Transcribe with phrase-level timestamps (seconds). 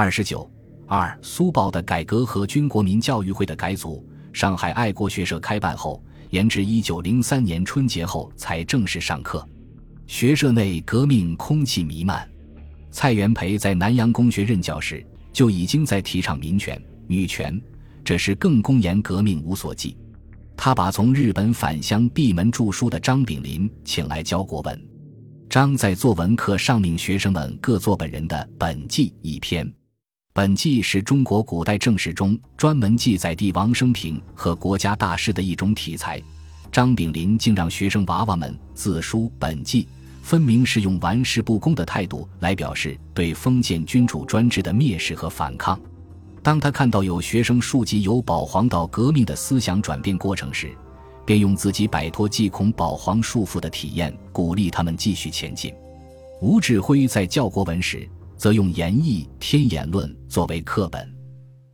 [0.00, 0.48] 二十九
[0.86, 4.08] 二苏报的改革和军国民教育会的改组。
[4.32, 9.44] 上海爱国学社开办后，延至一九零三年春节后才正式上课。
[10.06, 12.30] 学社内革命空气弥漫。
[12.92, 17.60] 蔡元培在南洋公学任教时，就已经在提倡民权、女权，
[18.04, 19.96] 这是更公言革命无所忌。
[20.56, 24.80] 他把从日本返乡闭门著书的张炳麟请来教国文。
[25.50, 29.68] 张在作文课上命学生们各作本人的本纪一篇。
[30.38, 36.22] 本纪是中国古代正史中专门记载帝王生平和国家大事的一种题材。
[36.70, 39.88] 张炳麟竟让学生娃娃们自书本纪。
[40.22, 45.76] 分明是用玩世不恭的态度来表示对封建君主专制的蔑视和反抗。
[46.40, 50.70] 当他看到有学生述及由保皇到革命的思想转变过程时，
[51.26, 55.74] 便用自己摆脱祭孔保皇束缚的体验鼓励他们继续前进。
[56.40, 61.12] 吴志辉在教国文时，则用演绎《天演论》作为课本。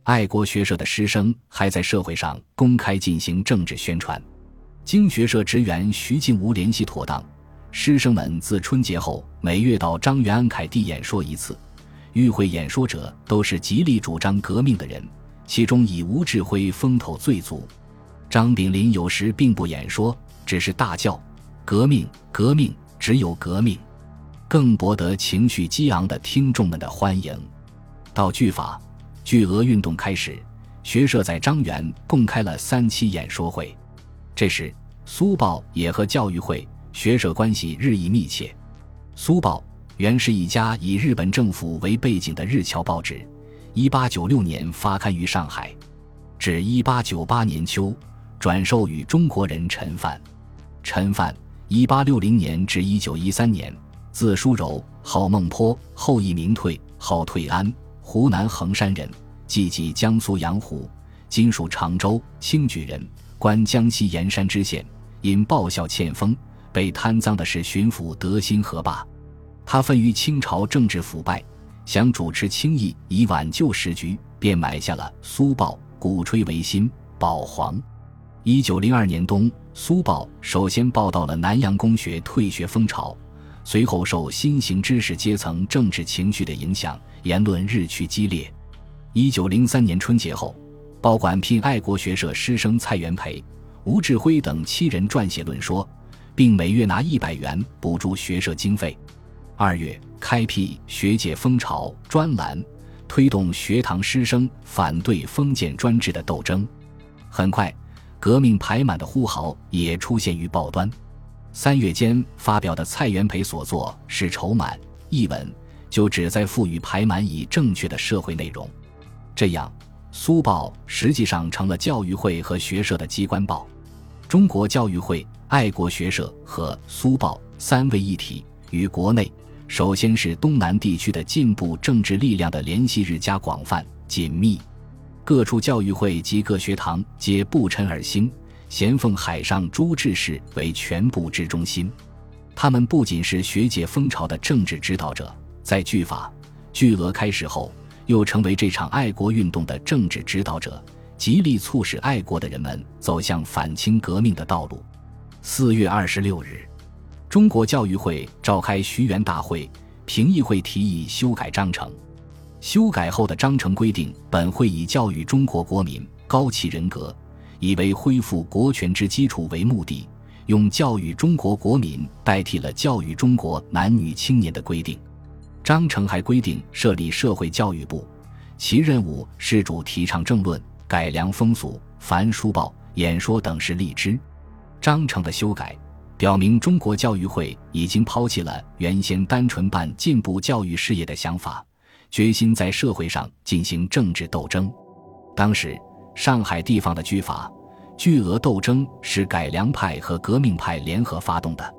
[0.03, 4.19] 爱国学社的师生还在社会上公开进行政治宣传。
[4.83, 7.23] 经学社职员徐静吾联系妥当。
[7.71, 11.55] 师生们自春节后每月到张元安凯地演说一次，
[12.13, 15.03] 与会演说者都是极力主张革命的人，
[15.45, 17.67] 其中以吴志辉风头最足。
[18.27, 21.21] 张炳麟有时并不演说，只是大叫
[21.63, 23.77] “革命，革命，只有革命”，
[24.47, 27.37] 更博得情绪激昂的听众们的欢迎。
[28.13, 28.79] 到拒法、
[29.23, 30.37] 拒俄运动开始，
[30.83, 33.75] 学社在张园共开了三期演说会。
[34.33, 34.73] 这时，
[35.05, 36.67] 苏报也和教育会。
[36.93, 38.55] 学社关系日益密切。
[39.17, 39.61] 苏报
[39.97, 43.27] 原是一家以日本政府为背景的日侨报纸，
[43.73, 45.75] 一八九六年发刊于上海，
[46.39, 47.93] 至一八九八年秋
[48.39, 50.21] 转售予中国人陈范。
[50.83, 51.35] 陈范
[51.67, 53.75] 一八六零年至一九一三年，
[54.15, 59.11] 字叔柔，号孟坡，后裔名退，号退安，湖南衡山人，
[59.45, 60.89] 籍籍江苏阳湖，
[61.27, 63.05] 今属常州清举人，
[63.37, 64.85] 官江西盐山知县，
[65.19, 66.33] 因报效欠封。
[66.71, 69.05] 被贪赃的是巡抚德兴河坝，
[69.65, 71.43] 他愤于清朝政治腐败，
[71.85, 76.89] 想主持清议以挽救时局，便买下了《苏报》，鼓吹维新
[77.19, 77.77] 保皇。
[78.43, 83.13] 一九零二年冬，《苏报》首先报道了南洋公学退学风潮，
[83.65, 88.49] 随后受新型知识阶层政治情绪的影响，言论日趋激烈。
[89.11, 90.55] 一九零三年春节后，
[91.01, 93.43] 报馆聘爱国学社师生蔡元培、
[93.83, 95.85] 吴志辉等七人撰写论说。
[96.35, 98.95] 并每月拿一百元补助学社经费。
[99.55, 102.61] 二月，开辟学界风潮专栏，
[103.07, 106.67] 推动学堂师生反对封建专制的斗争。
[107.29, 107.73] 很快，
[108.19, 110.91] 革命排满的呼号也出现于报端。
[111.57, 114.77] 三月间发表的蔡元培所作《是筹满》
[115.09, 115.49] 一文，
[115.89, 118.69] 就旨在赋予排满以正确的社会内容。
[119.33, 119.73] 这样，
[120.11, 123.65] 《苏报》实际上成了教育会和学社的机关报。
[124.27, 125.25] 中国教育会。
[125.47, 129.31] 爱国学社和苏报三位一体，与国内
[129.67, 134.59] 首先是东南地区的进步政治力量的联系日加广泛紧密。
[135.23, 138.29] 各处教育会及各学堂皆不谶而兴，
[138.69, 141.91] 咸奉海上诸志士为全部之中心。
[142.55, 146.31] 他们不仅是学界风潮的政治指导者，在拒法、
[146.71, 147.71] 拒俄开始后，
[148.05, 150.83] 又成为这场爱国运动的政治指导者，
[151.17, 154.81] 极力促使爱国的人们走向反清革命的道路。
[155.41, 156.65] 四月二十六日，
[157.29, 159.69] 中国教育会召开徐园大会，
[160.05, 161.91] 评议会提议修改章程。
[162.61, 167.15] 修改后的章程规定，本会以教育中国国民高其人格，
[167.59, 170.07] 以为恢复国权之基础为目的，
[170.47, 174.99] 用教育中国国民代替了教育中国男女青年的规定。
[175.63, 178.05] 章程还规定设立社会教育部，
[178.57, 184.19] 其任务是主提倡政论、改良风俗、凡书报、演说等事立之。
[184.79, 185.75] 章程的修改，
[186.17, 191.65] 表明中国教育会已经抛弃了原先单纯办进步教育事业的想法，
[192.11, 194.71] 决心在社会上进行政治斗争。
[195.35, 195.75] 当时，
[196.15, 197.51] 上海地方的军阀、
[197.97, 201.75] 巨额斗争是改良派和革命派联合发动的。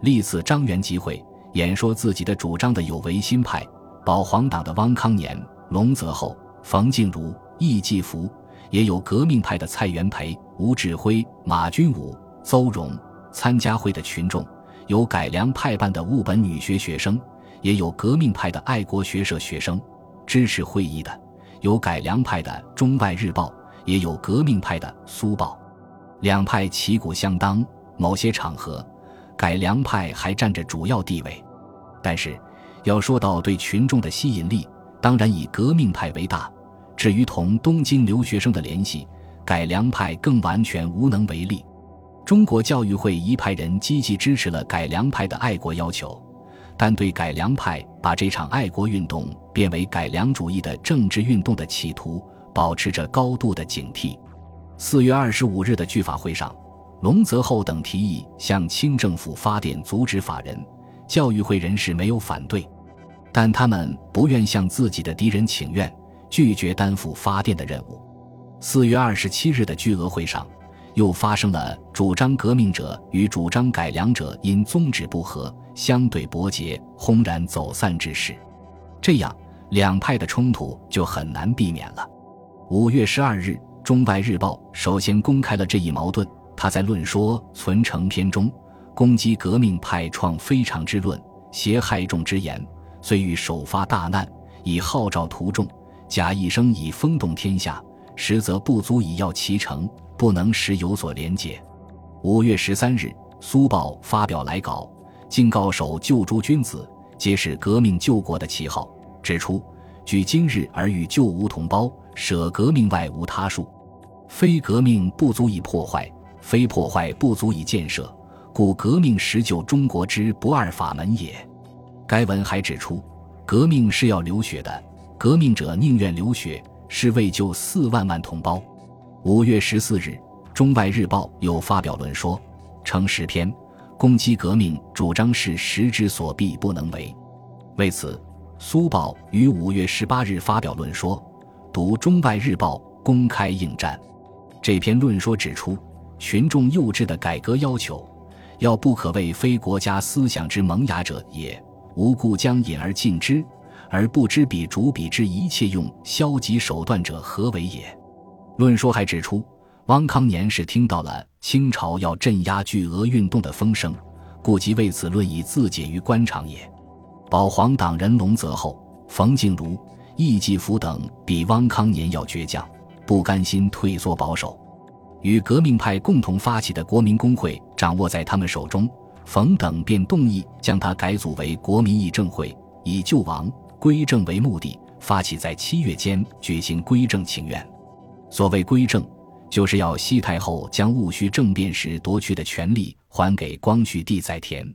[0.00, 3.66] 历次张元集会演说自己的主张的有维新派、
[4.06, 5.40] 保皇党的汪康年、
[5.70, 8.30] 龙泽厚、冯静茹、易继福，
[8.70, 12.16] 也有革命派的蔡元培、吴志辉、马君武。
[12.44, 12.90] 邹容
[13.30, 14.44] 参加会的群众，
[14.88, 17.20] 有改良派办的务本女学学生，
[17.60, 19.80] 也有革命派的爱国学社学生。
[20.26, 21.20] 支持会议的，
[21.60, 23.52] 有改良派的中外日报，
[23.84, 25.58] 也有革命派的苏报。
[26.20, 27.64] 两派旗鼓相当，
[27.96, 28.84] 某些场合，
[29.36, 31.42] 改良派还占着主要地位。
[32.02, 32.38] 但是，
[32.84, 34.68] 要说到对群众的吸引力，
[35.00, 36.50] 当然以革命派为大。
[36.96, 39.08] 至于同东京留学生的联系，
[39.44, 41.64] 改良派更完全无能为力。
[42.24, 46.22] 中国教育会一派人积极支持了改良派的爱国要求，
[46.76, 52.24] 但对改良派把这场爱国运动变为改良主义的政治运动的企图，
[52.54, 54.18] 保持着高度的警惕。
[54.76, 56.54] 四月二十五日的聚法会上，
[57.02, 60.58] 龙泽厚等提议向清政府发电阻止法人，
[61.06, 62.68] 教育会人士没有反对，
[63.32, 65.92] 但他们不愿向自己的敌人请愿，
[66.28, 68.00] 拒绝担负发电的任务。
[68.60, 70.46] 四月二十七日的巨额会上。
[70.94, 78.36] 又发生了主张革命者与主张改良者因宗旨不合相对伯捷，轰然走散之事，
[79.00, 79.34] 这样
[79.70, 82.06] 两派的冲突就很难避免了。
[82.72, 83.50] 五月十二日，
[83.82, 86.26] 《中外日报》首先公开了这一矛盾。
[86.56, 88.50] 他在论说《存诚篇》中
[88.94, 92.66] 攻击革命派创非常之论，挟害众之言，
[93.02, 94.26] 虽欲首发大难，
[94.64, 95.68] 以号召徒众，
[96.08, 97.78] 假一生以风动天下，
[98.16, 99.86] 实则不足以要其成。
[100.16, 101.62] 不能使有所连结。
[102.22, 104.90] 五月十三日，苏报发表来稿，
[105.28, 108.88] 敬告守救诸君子，皆是革命救国的旗号，
[109.22, 109.62] 指出：
[110.06, 113.68] 举今日而与旧吾同胞，舍革命外无他术。
[114.28, 116.10] 非革命不足以破坏，
[116.40, 118.10] 非破坏不足以建设，
[118.54, 121.34] 故革命实救中国之不二法门也。
[122.06, 123.02] 该文还指出，
[123.44, 124.82] 革命是要流血的，
[125.18, 128.62] 革命者宁愿流血，是为救四万万同胞。
[129.24, 130.10] 五月十四日，
[130.54, 132.40] 《中外日报》又发表论说，
[132.84, 133.52] 称十篇
[133.98, 137.14] 攻击革命主张是时之所必不能为。
[137.76, 138.20] 为此，
[138.58, 141.22] 苏报于五月十八日发表论说，
[141.72, 143.98] 读《中外日报》公开应战。
[144.60, 145.76] 这篇论说指出，
[146.18, 148.06] 群众幼稚的改革要求，
[148.58, 151.60] 要不可谓非国家思想之萌芽者也，
[151.96, 153.42] 无故将引而进之，
[153.88, 157.82] 而不知彼主彼之一切用消极手段者何为也。
[158.58, 159.42] 论说还指出，
[159.86, 163.94] 汪康年是听到了清朝要镇压巨额运动的风声，
[164.42, 166.70] 故即为此论以自解于官场也。
[167.30, 168.78] 保皇党人龙泽厚、
[169.08, 169.78] 冯静如、
[170.16, 172.68] 易继福等比汪康年要倔强，
[173.06, 174.58] 不甘心退缩保守，
[175.22, 178.88] 与革命派共同发起的国民工会掌握在他们手中，
[179.24, 187.66] 冯等便动议将它改组为国民议政会，以救亡归正为目的，发起在七月间举行归正请愿。
[188.30, 189.04] 所谓归正，
[189.50, 194.66] 就是要西太后将戊戌政变时夺去的权力还给光绪帝在田。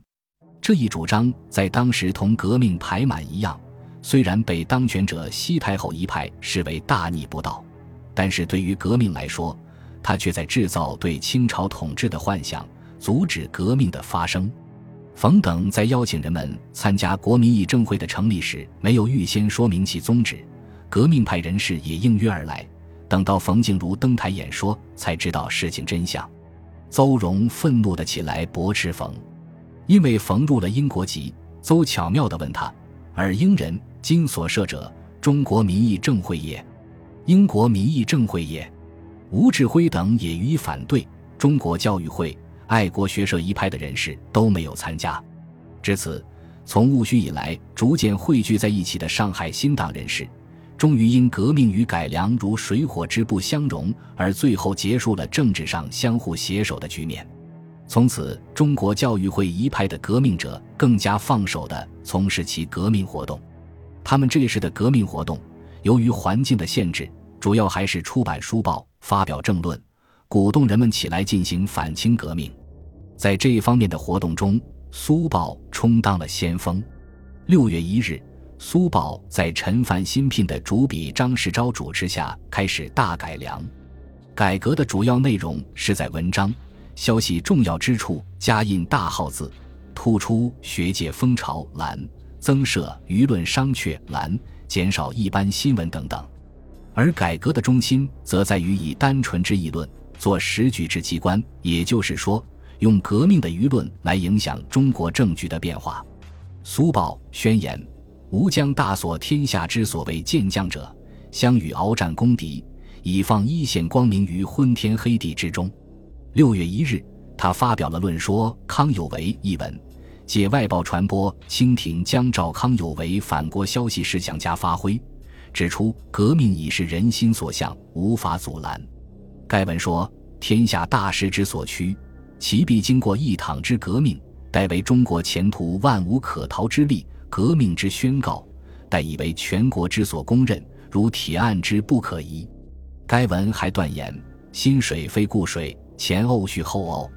[0.60, 3.58] 这一主张在当时同革命排满一样，
[4.10, 7.62] 虽然被当权者西太后一派视为大逆不道，
[8.14, 9.54] 但是对于革命来说，
[10.02, 12.66] 他却在制造对清朝统治的幻想，
[12.98, 14.50] 阻止革命的发生。
[15.14, 20.42] 冯等在邀请人们参加国民议政会的成立时，没有预先说明其宗旨，
[20.88, 22.66] 革命派人士也应约而来。
[23.10, 26.26] 等到冯静如登台演说，才知道事情真相。
[26.88, 29.14] 邹容愤怒的起来驳斥冯，
[29.86, 31.34] 因为冯入了英国籍。
[31.60, 32.72] 邹巧妙地问他
[33.14, 36.64] ：“尔英人今所设者，中国民意政会也？
[37.26, 38.70] 英国民意政会也？”
[39.30, 41.06] 吴志辉等也予以反对。
[41.36, 42.36] 中国教育会、
[42.66, 45.22] 爱国学社一派的人士都没有参加。
[45.82, 46.24] 至此，
[46.64, 50.26] 从戊戌以来逐渐汇聚在一起的上海新党人士。
[50.76, 57.26] 终于因革命与改良如水火之不相容，而最后结束了政治上相互携手的局面。
[57.86, 63.40] 从此，中国教育会一派的革命者更加放手地从事其革命活动。
[64.10, 65.38] 他们这时的革命活动，
[65.82, 67.06] 由于环境的限制，
[67.38, 69.78] 主要还是出版书报、发表政论，
[70.28, 72.50] 鼓动人们起来进行反清革命。
[73.18, 74.58] 在这一方面的活动中，
[74.90, 76.82] 苏报充当了先锋。
[77.48, 78.18] 六月一日。
[78.58, 83.62] 苏报在陈范新聘的主笔张世钊主持下开始大改良，
[84.34, 86.50] 改革的主要内容是在文章、
[86.94, 89.52] 消息重要之处加印大号字，
[89.94, 92.00] 突出学界风潮栏，
[92.38, 96.24] 增设舆论商榷栏，减少一般新闻等等。
[96.94, 102.44] 而改革的中心则在于以单纯之议论做实举之机关，也就是说，
[102.80, 106.04] 用革命的舆论来影响中国政局的变化。
[106.62, 107.80] 苏报宣言。
[108.30, 110.94] 吾将大锁天下之所谓健将者，
[111.30, 112.62] 相与鏖战攻敌，
[113.02, 115.70] 以放一线光明于昏天黑地之中。
[116.34, 117.02] 六月一日，
[117.38, 119.80] 他发表了论说康有为一文，
[120.28, 125.00] 借外报传播清廷将赵康有为反国消息事项加发挥，
[125.54, 128.78] 指出革命已是人心所向，无法阻拦。
[129.48, 131.96] 该文说：天下大势之所趋，
[132.38, 134.20] 其必经过一党之革命，
[134.52, 137.06] 待为中国前途万无可逃之力。
[137.30, 138.46] 革命之宣告，
[138.90, 142.46] 但已为全国之所公认，如铁案之不可疑。
[143.06, 144.14] 该文还断言：
[144.52, 147.10] 新水非故水，前瓯续后瓯，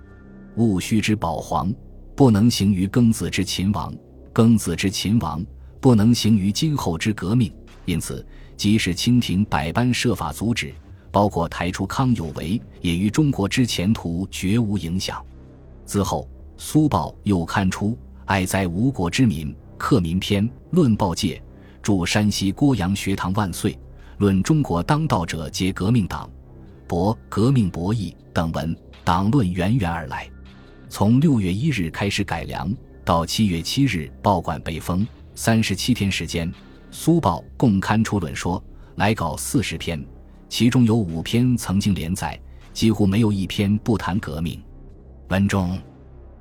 [0.56, 1.74] 戊戌之保皇，
[2.22, 3.92] 不能行于庚子之秦王；
[4.32, 5.44] 庚子之秦王，
[5.80, 7.52] 不能行于今后之革命。
[7.86, 8.24] 因此，
[8.56, 10.72] 即使清廷百般设法阻止，
[11.12, 15.20] 包括抬出康有为，也于中国之前途绝无影响。
[15.84, 17.88] 此后，苏报又刊出
[18.26, 19.48] 《爱哉吴国之民》
[19.80, 21.38] 《克民篇》《论报界》
[21.82, 23.72] 《祝山西郭阳学堂万岁》
[24.20, 26.28] 《论中国当道者皆革命党》
[26.88, 30.30] 《博革命博弈》等文，党论源源而来。
[30.94, 32.70] 从六月一日开始改良，
[33.06, 36.52] 到七月七日报馆被封，三十七天时间。
[36.92, 38.62] 苏报共刊出论说
[38.96, 40.06] 来稿四十篇，
[40.50, 42.38] 其中有五篇曾经连载，
[42.74, 44.62] 几乎没有一篇不谈革命。
[45.30, 45.80] 文中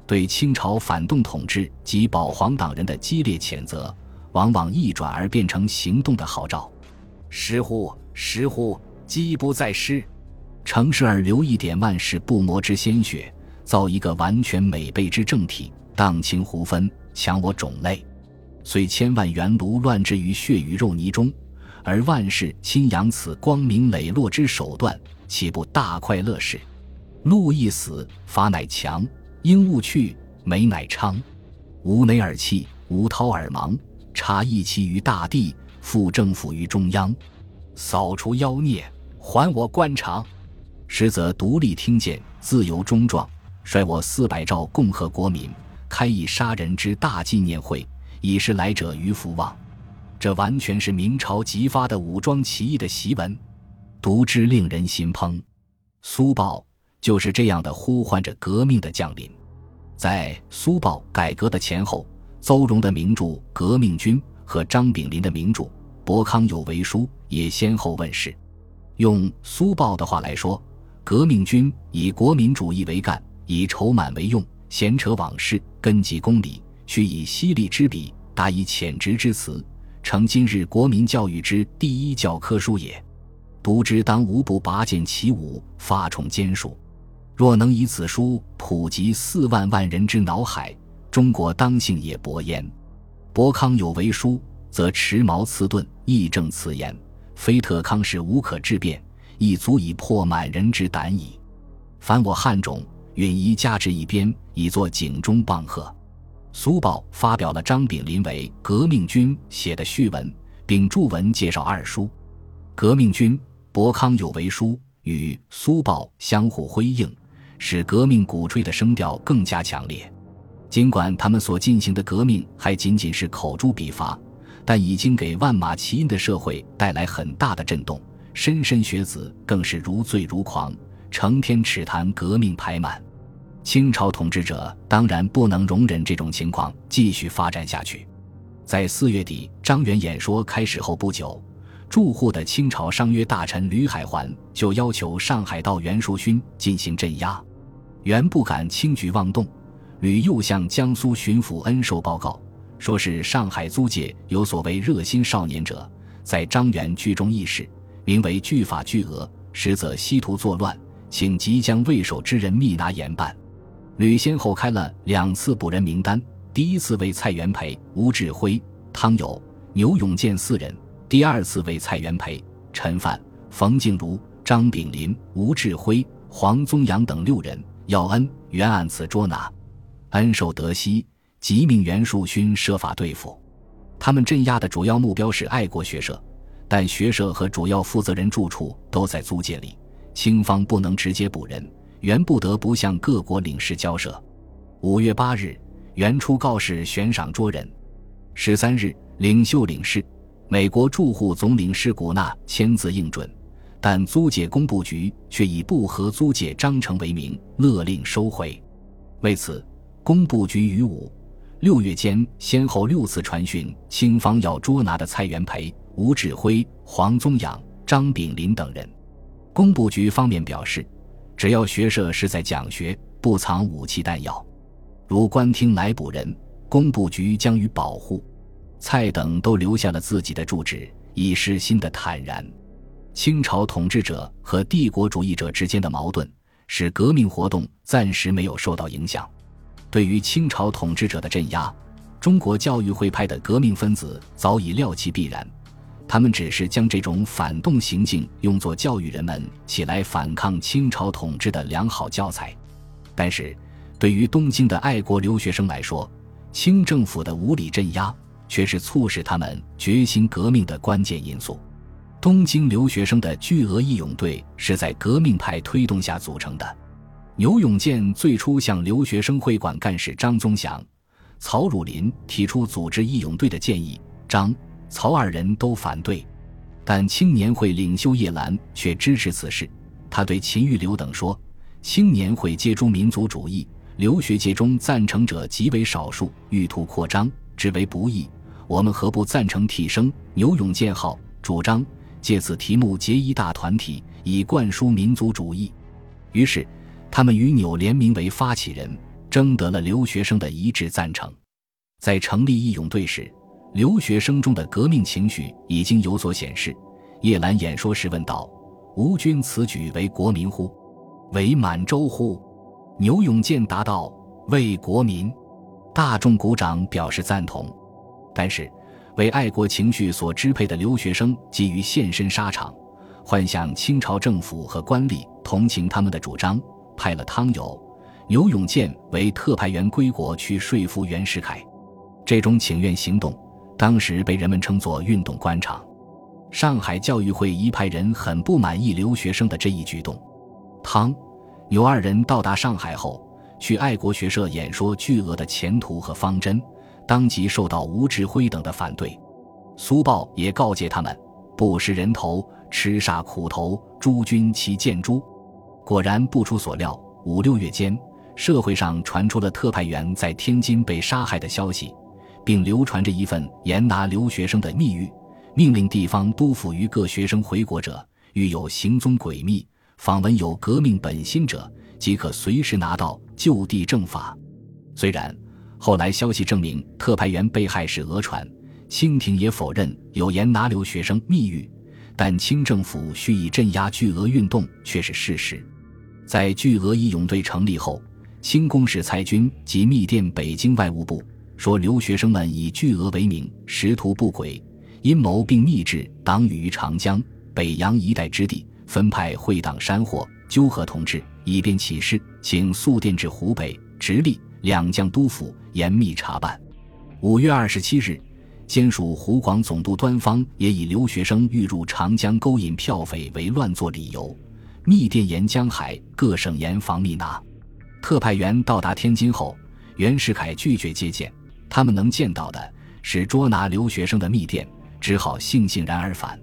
[0.04, 3.96] 对清朝反动统治及保皇党人的激烈谴责，
[4.32, 6.68] 往往一转而变成行动的号召。
[7.28, 8.76] 时乎，时乎，
[9.06, 10.02] 机不在师，
[10.64, 13.32] 成事而留一点万世不磨之鲜血，
[13.64, 18.04] 造一个完全美备之政体，荡清胡分，强我种类。
[18.64, 21.32] 虽千万元炉乱置于血与肉泥中，
[21.82, 26.60] 而万世亲扬此光明磊落之手段，岂不大快乐事？
[27.24, 29.02] 路一死，法乃强；
[29.42, 31.20] 鹦鹉去，美乃昌。
[31.82, 33.76] 吾馁尔弃，吾涛尔忙。
[34.12, 37.14] 察义气于大地，复政府于中央，
[37.74, 38.84] 扫除妖孽，
[39.18, 40.26] 还我官场。
[40.88, 43.28] 实则独立听见，自由忠壮，
[43.64, 45.50] 率我四百兆共和国民，
[45.88, 47.86] 开一杀人之大纪念会。
[48.22, 49.56] 以示来者于福望，
[50.18, 53.34] 这完全是明朝即发的武装起义的檄文，
[54.02, 55.40] 读之令人心怦。
[56.02, 56.62] 苏报
[57.00, 59.30] 就是这样的呼唤着革命的降临。
[59.96, 62.06] 在苏报改革的前后，
[62.42, 63.24] 邹容的名著
[63.54, 65.64] 《革命军》和张炳麟的名著
[66.04, 68.36] 《博康有为书》也先后问世。
[68.96, 70.58] 用苏报的话来说，
[71.04, 76.62] 《革命军》以国民主义为干，以筹满为用，闲扯往事，根基公理。
[76.86, 79.64] 须以犀利之笔，达以浅直之词，
[80.04, 83.04] 成今日国民教育之第一教科书也。
[83.60, 86.78] 读之当无不拔剑起舞，发冲兼术。
[87.34, 90.72] 若能以此书普及四万万人之脑海，
[91.10, 92.64] 中国当幸也勃焉。
[93.32, 94.40] 伯康有为书，
[94.70, 96.96] 则持矛刺盾，义正辞严，
[97.34, 99.02] 非特康是无可置辩，
[99.38, 101.36] 亦足以破满人之胆矣。
[101.98, 102.80] 凡我汉种，
[103.20, 105.94] 允仪加之一边，以作警钟棒喝。
[106.54, 110.34] 苏报发表了张炳麟为革命军写的序文，
[110.64, 112.08] 并著文介绍二书。
[112.74, 113.38] 革命军
[113.72, 117.14] 博康有为书与苏报相互辉映，
[117.58, 120.10] 使革命鼓吹的声调更加强烈。
[120.70, 124.18] 尽管他们所进行的革命还仅仅是口诛笔伐，
[124.64, 128.00] 但已经给万马齐喑的社会带来很大的震动。
[128.34, 130.74] 莘莘学子更是如醉如狂，
[131.10, 132.98] 成天尺谈革命排满。
[133.62, 138.06] 清朝统治者当然不能容忍这种情况继续发展下去。
[138.64, 141.42] 在四月底张元演说开始后不久，
[141.88, 147.42] 驻沪的清朝商约大臣吕海环就要求上海道袁树勋进行镇压。
[148.04, 149.46] 袁不敢轻举妄动，
[150.00, 152.40] 吕又向江苏巡抚恩寿报告，
[152.78, 155.88] 说是上海租界有所谓热心少年者，
[156.22, 157.68] 在张元聚中议事，
[158.04, 160.78] 名为拒法拒俄，实则西图作乱，
[161.10, 163.36] 请即将未守之人密拿严办。
[164.00, 166.18] 吕先后开了两次捕人名单，
[166.54, 168.58] 第一次为蔡元培、吴志辉、
[168.94, 169.40] 汤友、
[169.74, 170.72] 牛永健四人；
[171.06, 172.42] 第二次为蔡元培、
[172.72, 177.62] 陈范、冯静茹、张炳麟、吴志辉、黄宗阳等六人。
[177.88, 179.52] 要恩原按此捉拿，
[180.12, 181.04] 恩受得悉，
[181.38, 183.38] 即命袁树勋设法对付。
[183.98, 186.18] 他们镇压的主要目标是爱国学社，
[186.66, 189.76] 但学社和主要负责人住处都在租界里，
[190.14, 191.70] 清方不能直接捕人。
[192.00, 194.20] 原不得不向各国领事交涉。
[194.80, 195.58] 五月八日，
[195.94, 197.70] 原出告示悬赏捉人。
[198.32, 200.02] 十三日，领袖领事，
[200.48, 203.30] 美国驻沪总领事古纳签字应准，
[203.82, 208.60] 但租界工部局却以不合租界章程为名，勒令收回。
[209.20, 209.62] 为此，
[210.02, 211.12] 工部局于五、
[211.60, 218.88] 六月间先后六次传讯，清方要捉拿的蔡元培、吴志辉、黄宗养、张炳麟等人。
[219.52, 220.82] 工部局方面表示。
[221.40, 224.44] 只要学社是在讲学，不藏武器弹药，
[225.08, 226.36] 如官厅来捕人，
[226.68, 228.22] 工部局将予保护。
[228.78, 232.46] 蔡等都留下了自己的住址，以示新的坦然。
[233.14, 236.30] 清朝统治者和帝国主义者之间的矛盾，
[236.66, 239.26] 使革命活动暂时没有受到影响。
[239.90, 241.74] 对于清朝统治者的镇压，
[242.20, 245.50] 中国教育会派的革命分子早已料其必然，
[246.10, 252.52] 他们只是将这种反动行径用作教育人们起来反抗清朝统治的良好教材。
[253.14, 253.56] 但是，
[253.96, 256.10] 对于东京的爱国留学生来说，
[256.50, 258.12] 清政府的无理镇压
[258.48, 261.60] 却是促使他们决心革命的关键因素。
[262.20, 266.76] 东京留学生的巨额义勇队是在革命派推动下组成的。
[267.36, 270.84] 牛永健最初向留学生会馆干事张宗祥。
[271.38, 274.52] 曹汝霖提出组织义勇队的建议，张、
[274.90, 276.26] 曹二人都反对，
[276.84, 279.66] 但青年会领袖叶澜却支持此事。
[280.10, 281.40] 他对秦玉流等说
[281.80, 283.66] ：“青年会接诸民族主义，
[283.96, 288.28] 留学界中赞成者极为少数，欲图扩张，之为不义。
[288.66, 291.86] 我们何不赞成提升牛永健号，主张
[292.20, 295.72] 借此题目结一大团体，以灌输民族主义？”
[296.32, 296.66] 于是，
[297.10, 298.98] 他们与纽联名为发起人。
[299.30, 301.32] 征得了留学生的一致赞成，
[302.00, 303.32] 在成立义勇队时，
[303.72, 306.76] 留学生中的革命情绪已经有所显示。
[307.22, 308.48] 叶澜演说时问道
[308.96, 310.74] ：“吾君此举为国民乎？
[311.32, 312.40] 为满洲乎？”
[312.98, 314.12] 牛永健答道
[314.48, 315.32] ：“为国民。”
[315.94, 317.68] 大众鼓掌表示赞同。
[318.34, 318.70] 但是，
[319.16, 322.74] 为爱国情绪所支配的留学生急于现身沙场，
[323.24, 326.60] 幻想清朝政府和官吏同情他们的主张，
[326.96, 327.78] 派了汤有。
[328.28, 331.62] 牛永健为特派员归国去说服袁世凯，
[332.24, 333.36] 这种请愿行动
[333.80, 335.82] 当时被人们称作“运动官场”。
[336.52, 340.14] 上海教育会一派人很不满意留学生的这一举动。
[340.82, 341.14] 汤、
[341.70, 343.26] 牛二人到达上海后，
[343.58, 346.60] 去爱国学社演说巨额的前途和方针，
[347.06, 349.18] 当即受到吴志辉等的反对。
[349.78, 351.18] 苏报也告诫他们
[351.56, 355.22] ：“不食人头，吃煞苦头，诸君其见诸？”
[355.86, 356.94] 果然不出所料，
[357.24, 357.98] 五六月间。
[358.36, 361.94] 社会上传出了特派员在天津被杀害的消息，
[362.50, 365.08] 并流传着一份严拿留学生的密谕，
[365.54, 369.64] 命令地方督抚于各学生回国者，遇有行踪诡秘、
[369.98, 374.36] 访问有革命本心者，即可随时拿到就地正法。
[374.96, 375.32] 虽然
[375.78, 378.44] 后来消息证明特派员被害是讹传，
[378.88, 381.70] 清廷也否认有严拿留学生密谕，
[382.16, 385.64] 但清政府蓄意镇压巨额运动却是事实。
[386.26, 388.02] 在巨额义勇队成立后。
[388.42, 391.22] 清宫使蔡军及密电北京外务部，
[391.60, 394.64] 说留学生们以巨额为名，识途不轨，
[395.02, 406.58] 阴谋并密制党羽于长江、北洋一带之地，分派会党山货，纠合同志，以便起事，请速电至湖北、直隶两将督府严密查办。
[407.20, 408.18] 五月二十七日，
[408.66, 414.34] 兼属湖广总督端方也以留学生欲入长江勾引票匪为乱作理由，
[414.86, 417.38] 密电沿江海各省严防密拿。
[418.00, 419.54] 特派员到达天津后，
[419.96, 421.30] 袁世凯拒绝接见，
[421.70, 424.68] 他们能见到的是捉拿留学生的密电，
[425.00, 426.38] 只好悻悻然而返。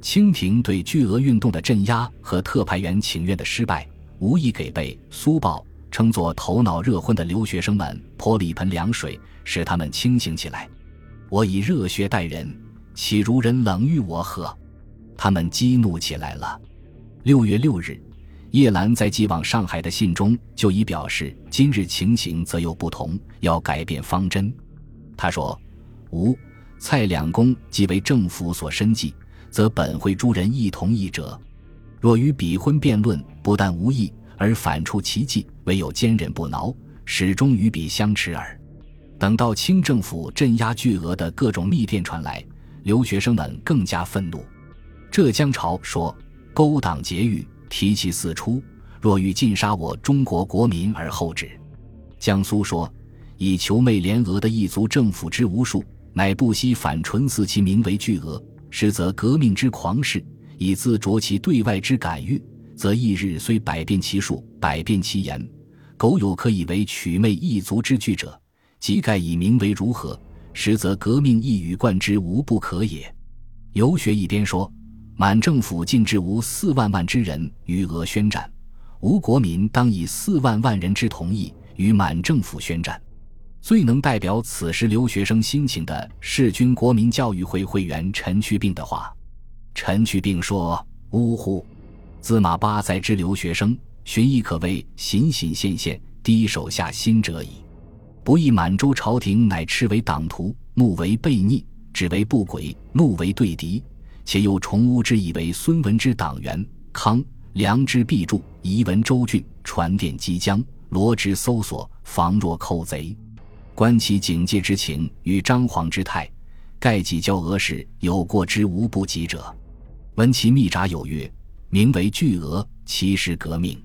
[0.00, 5.58] 清廷对巨额运动的镇压和特派员请愿的失败，无疑给被《苏报》
[5.90, 10.68] 称作头脑热昏的留学生们泼了一盆凉水，使他们清醒起来。
[11.30, 12.54] 我以热血待人，
[12.94, 14.56] 岂如人冷遇我何？
[15.16, 16.60] 他们激怒起来了。
[17.24, 18.00] 六月六日。
[18.52, 24.50] 叶澜在寄往上海的信中就已表示，今日情形则有不同，要改变方针。
[25.16, 25.58] 他说
[26.10, 26.36] ：“吴、
[26.78, 29.14] 蔡两公既为政府所申记，
[29.50, 31.38] 则本会诸人亦同意者。
[32.00, 38.58] 若与比婚辩论，不但无益，而反出其计，唯有坚忍不挠，始终与彼相持耳。”
[39.18, 42.42] 等到清政府镇压巨额的各种密电传来，
[42.84, 44.42] 留学生们更加愤怒。
[45.10, 46.16] 浙江潮说
[46.54, 48.62] ：“勾党劫狱。”提其四出，
[49.00, 51.50] 若欲尽杀我中国国民而后止。
[52.18, 52.92] 江苏说，
[53.36, 60.24] 以求媚联俄的异族政府之无数，乃不惜反唇赐其名为巨额，实则革命之狂士，
[60.56, 62.42] 以自着其对外之感欲，
[62.74, 65.48] 则一日虽百变其术，百变其言，
[65.96, 68.40] 苟有可以为取媚异族之具者，
[68.80, 70.20] 即盖以名为如何？
[70.52, 73.14] 实则革命一语贯之，无不可也。
[73.74, 74.72] 游学一边说。
[75.20, 78.48] 满政府禁止无四万万之人与俄宣战，
[79.00, 83.02] 吴国民当以四万万人之同意与满政府宣战。
[83.60, 89.12] 最能代表此时留学生心情的是军国民教育会会员陈去病的话。
[89.74, 91.66] 陈去病说：“呜呼，
[92.20, 97.48] 自马八载之留学生，寻亦可谓形形现现，低手下心者矣。
[98.22, 103.82] 不义满洲朝廷乃斥为党徒，怒为悖逆，指为不轨，怒为对敌。”
[104.28, 106.62] 且又重污之以为孙文之党员，
[106.92, 113.16] 康良之必助，移文周郡，传电即将，罗之搜索，防若寇贼。
[113.74, 116.30] 观其警戒之情与张皇之态，
[116.78, 119.42] 盖既交俄时有过之无不及者。
[120.16, 121.32] 闻其密札有曰
[121.70, 123.82] ：“名为巨俄，其实革命。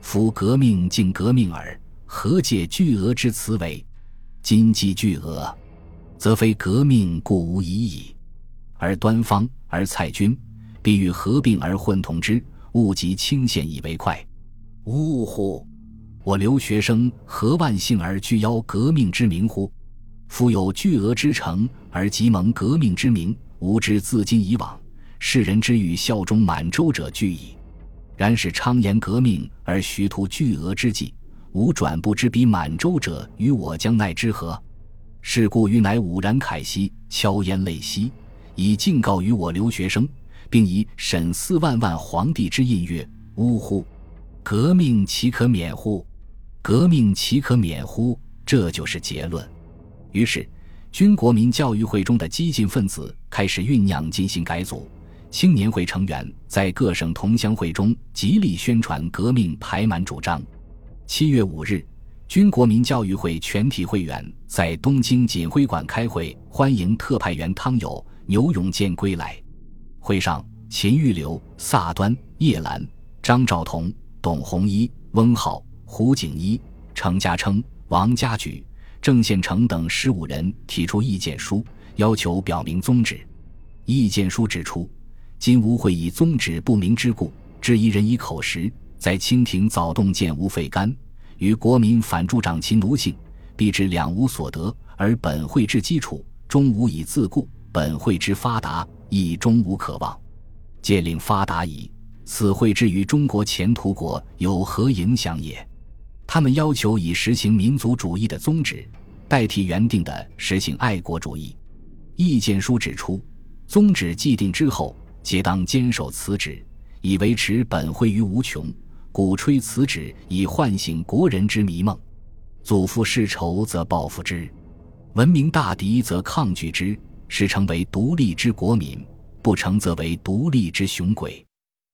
[0.00, 3.84] 夫革命尽革命耳，何借巨俄之词为？
[4.42, 5.54] 今既巨俄，
[6.16, 8.13] 则非革命，故无疑矣。
[8.76, 10.38] 而端方而蔡军，
[10.82, 14.24] 必欲合并而混同之，勿及清县以为快。
[14.84, 15.66] 呜呼！
[16.22, 19.70] 我留学生何万幸而俱邀革命之名乎？
[20.28, 24.78] 夫有巨额之诚，而即蒙革命之名，吾知自今以往，
[25.18, 27.56] 世人之欲效忠满洲者俱矣。
[28.16, 31.12] 然使昌言革命而虚图巨额之计，
[31.52, 34.60] 吾转不知彼满洲者与我将奈之何？
[35.20, 38.10] 是故于乃武然慨兮，悄咽泪兮，
[38.54, 40.08] 以敬告于我留学生，
[40.48, 43.84] 并以审四万万皇帝之印曰：呜呼！
[44.42, 46.06] 革命岂可免乎？
[46.62, 48.18] 革命岂可免乎？
[48.46, 49.46] 这就是结论。
[50.12, 50.48] 于是，
[50.92, 54.88] 军国民教育会中的激进分子开始酝酿进行改组。
[55.30, 60.40] 青年会成员在各省同乡会中极力宣传革命排满主张。
[61.06, 61.84] 七月五日，
[62.28, 69.40] 军国民教育会全体会员在东京锦辉馆开会，欢迎特派员汤友、牛永健归来。
[69.98, 72.86] 会上，秦玉流、萨端、叶澜、
[73.22, 75.64] 张兆同、董洪一、翁浩。
[75.86, 76.60] 胡景一、
[76.92, 78.66] 程家称、王家举、
[79.00, 81.64] 郑宪成等十五人提出意见书，
[81.96, 83.24] 要求表明宗旨。
[83.84, 84.90] 意见书指出，
[85.38, 90.92] 今吾会以宗旨不明之故，质疑人以口实，在清廷早动见无废干，
[91.38, 93.14] 与国民反助长其奴性，
[93.54, 100.16] 必致两无所得，而本会之基础终无以自固，本会之发达亦终无可望。
[100.80, 101.90] 借令发达矣，
[102.24, 105.68] 此会之于中国前途国有何影响也？
[106.24, 108.88] 他们要求以实行民族主义的宗旨，
[109.26, 111.56] 代替原定的实行爱国主义。
[112.14, 113.20] 意见书指出，
[113.66, 116.64] 宗旨既定之后，皆当坚守此旨，
[117.00, 118.72] 以维持本会于无穷。
[119.10, 121.98] 鼓吹此旨，以唤醒国人之迷梦。
[122.62, 124.48] 祖父世仇，则报复之；
[125.14, 126.96] 文明大敌，则抗拒之。
[127.28, 129.04] 是成为独立之国民，
[129.42, 131.44] 不成则为独立之雄鬼。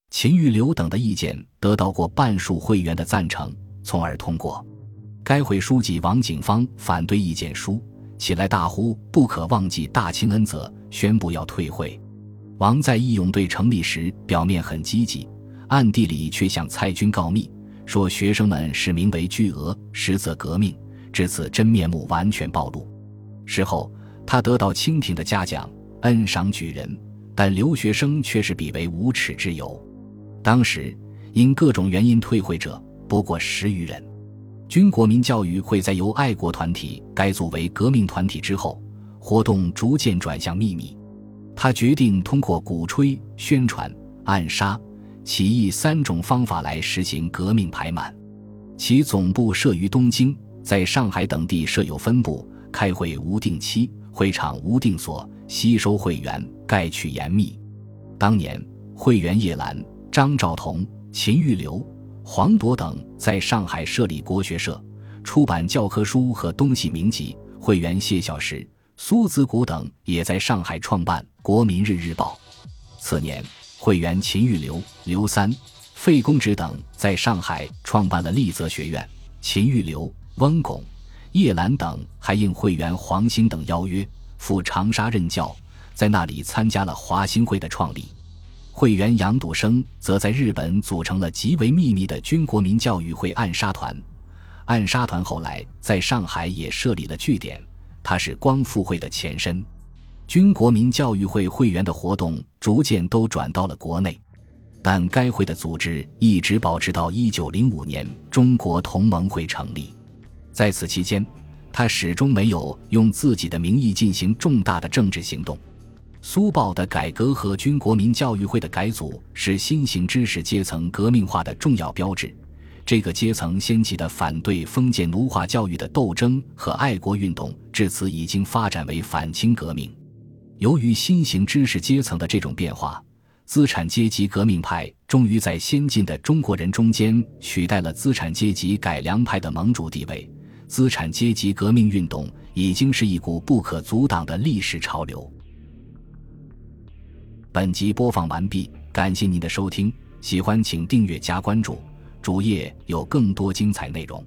[0.09, 3.53] 秦玉留等的意见得到过半数会员的赞成。
[3.83, 4.65] 从而通过。
[5.23, 7.81] 该会书记王景芳反对意见书，
[8.17, 11.99] 起来大呼“不可忘记大清恩泽”，宣布要退会。
[12.57, 15.27] 王在义勇队成立时，表面很积极，
[15.67, 17.49] 暗地里却向蔡军告密，
[17.85, 20.75] 说学生们是名为巨额，实则革命。
[21.13, 22.87] 至此，真面目完全暴露。
[23.45, 23.91] 事后，
[24.31, 25.69] 他得到清廷的嘉奖，
[26.03, 26.97] 恩赏举人，
[27.35, 29.77] 但留学生却是比为无耻之尤。
[30.41, 30.97] 当时，
[31.33, 32.81] 因各种原因退会者。
[33.09, 34.01] 不过十余人，
[34.69, 38.81] 军国民教育会在由爱国团体改组为革命团体之后，
[39.19, 40.97] 活动逐渐转向秘密。
[41.53, 44.79] 他决定通过鼓吹、宣传、暗杀、
[45.25, 48.15] 起义三种方法来实行革命排满。
[48.77, 57.59] 其总部设于东京，在上海等地设有分部，开会无定期，会场无定所，吸收会员盖取严密。
[58.19, 61.85] 当年会员叶澜、张兆同、秦玉流。
[62.23, 64.81] 黄铎等在上海设立国学社，
[65.23, 67.35] 出版教科书和东西名籍。
[67.59, 72.39] 会员谢小石、苏子谷等也在上海创办《国民日日报》。
[73.01, 73.43] 次年，
[73.79, 75.53] 会员秦玉流、刘三、
[75.95, 79.05] 费公直等在上海创办了立泽学院。
[79.41, 80.83] 秦玉流、翁拱、
[81.31, 85.55] 叶澜等还应会员黄兴等邀约，赴长沙任教，
[85.93, 88.05] 在那里参加了华兴会的创立。
[88.71, 93.95] 会员杨笃生则在日本组成了极为秘密的军国民教育会暗杀团，
[94.65, 97.61] 暗杀团后来在上海也设立了据点，
[98.01, 99.63] 它是光复会的前身。
[100.25, 104.17] 军国民教育会会员的活动逐渐都转到了国内，
[104.81, 109.93] 但该会的组织一直保持到一九零五年中国同盟会成立，
[110.51, 111.25] 在此期间，
[111.71, 115.57] 他始终没有用自己的名义进行重大的政治行动。
[116.21, 122.35] 苏报的改革和军国民教育会的改组是新型知识阶层革命化的重要标志。
[122.85, 129.91] 这个阶层掀起的反对封建奴化教育的斗争和爱国运动，至此已经发展为反清革命。
[130.57, 133.01] 由于新型知识阶层的这种变化，
[133.45, 140.29] 资产阶级革命派终于在先进的中国人中间取代了资产阶级改良派的盟主地位。
[140.71, 145.29] 资产阶级革命运动已经是一股不可阻挡的历史潮流。
[147.51, 151.77] 本集播放完毕，感谢您的收听，喜欢请订阅加关注，
[152.21, 154.25] 主页有更多精彩内容。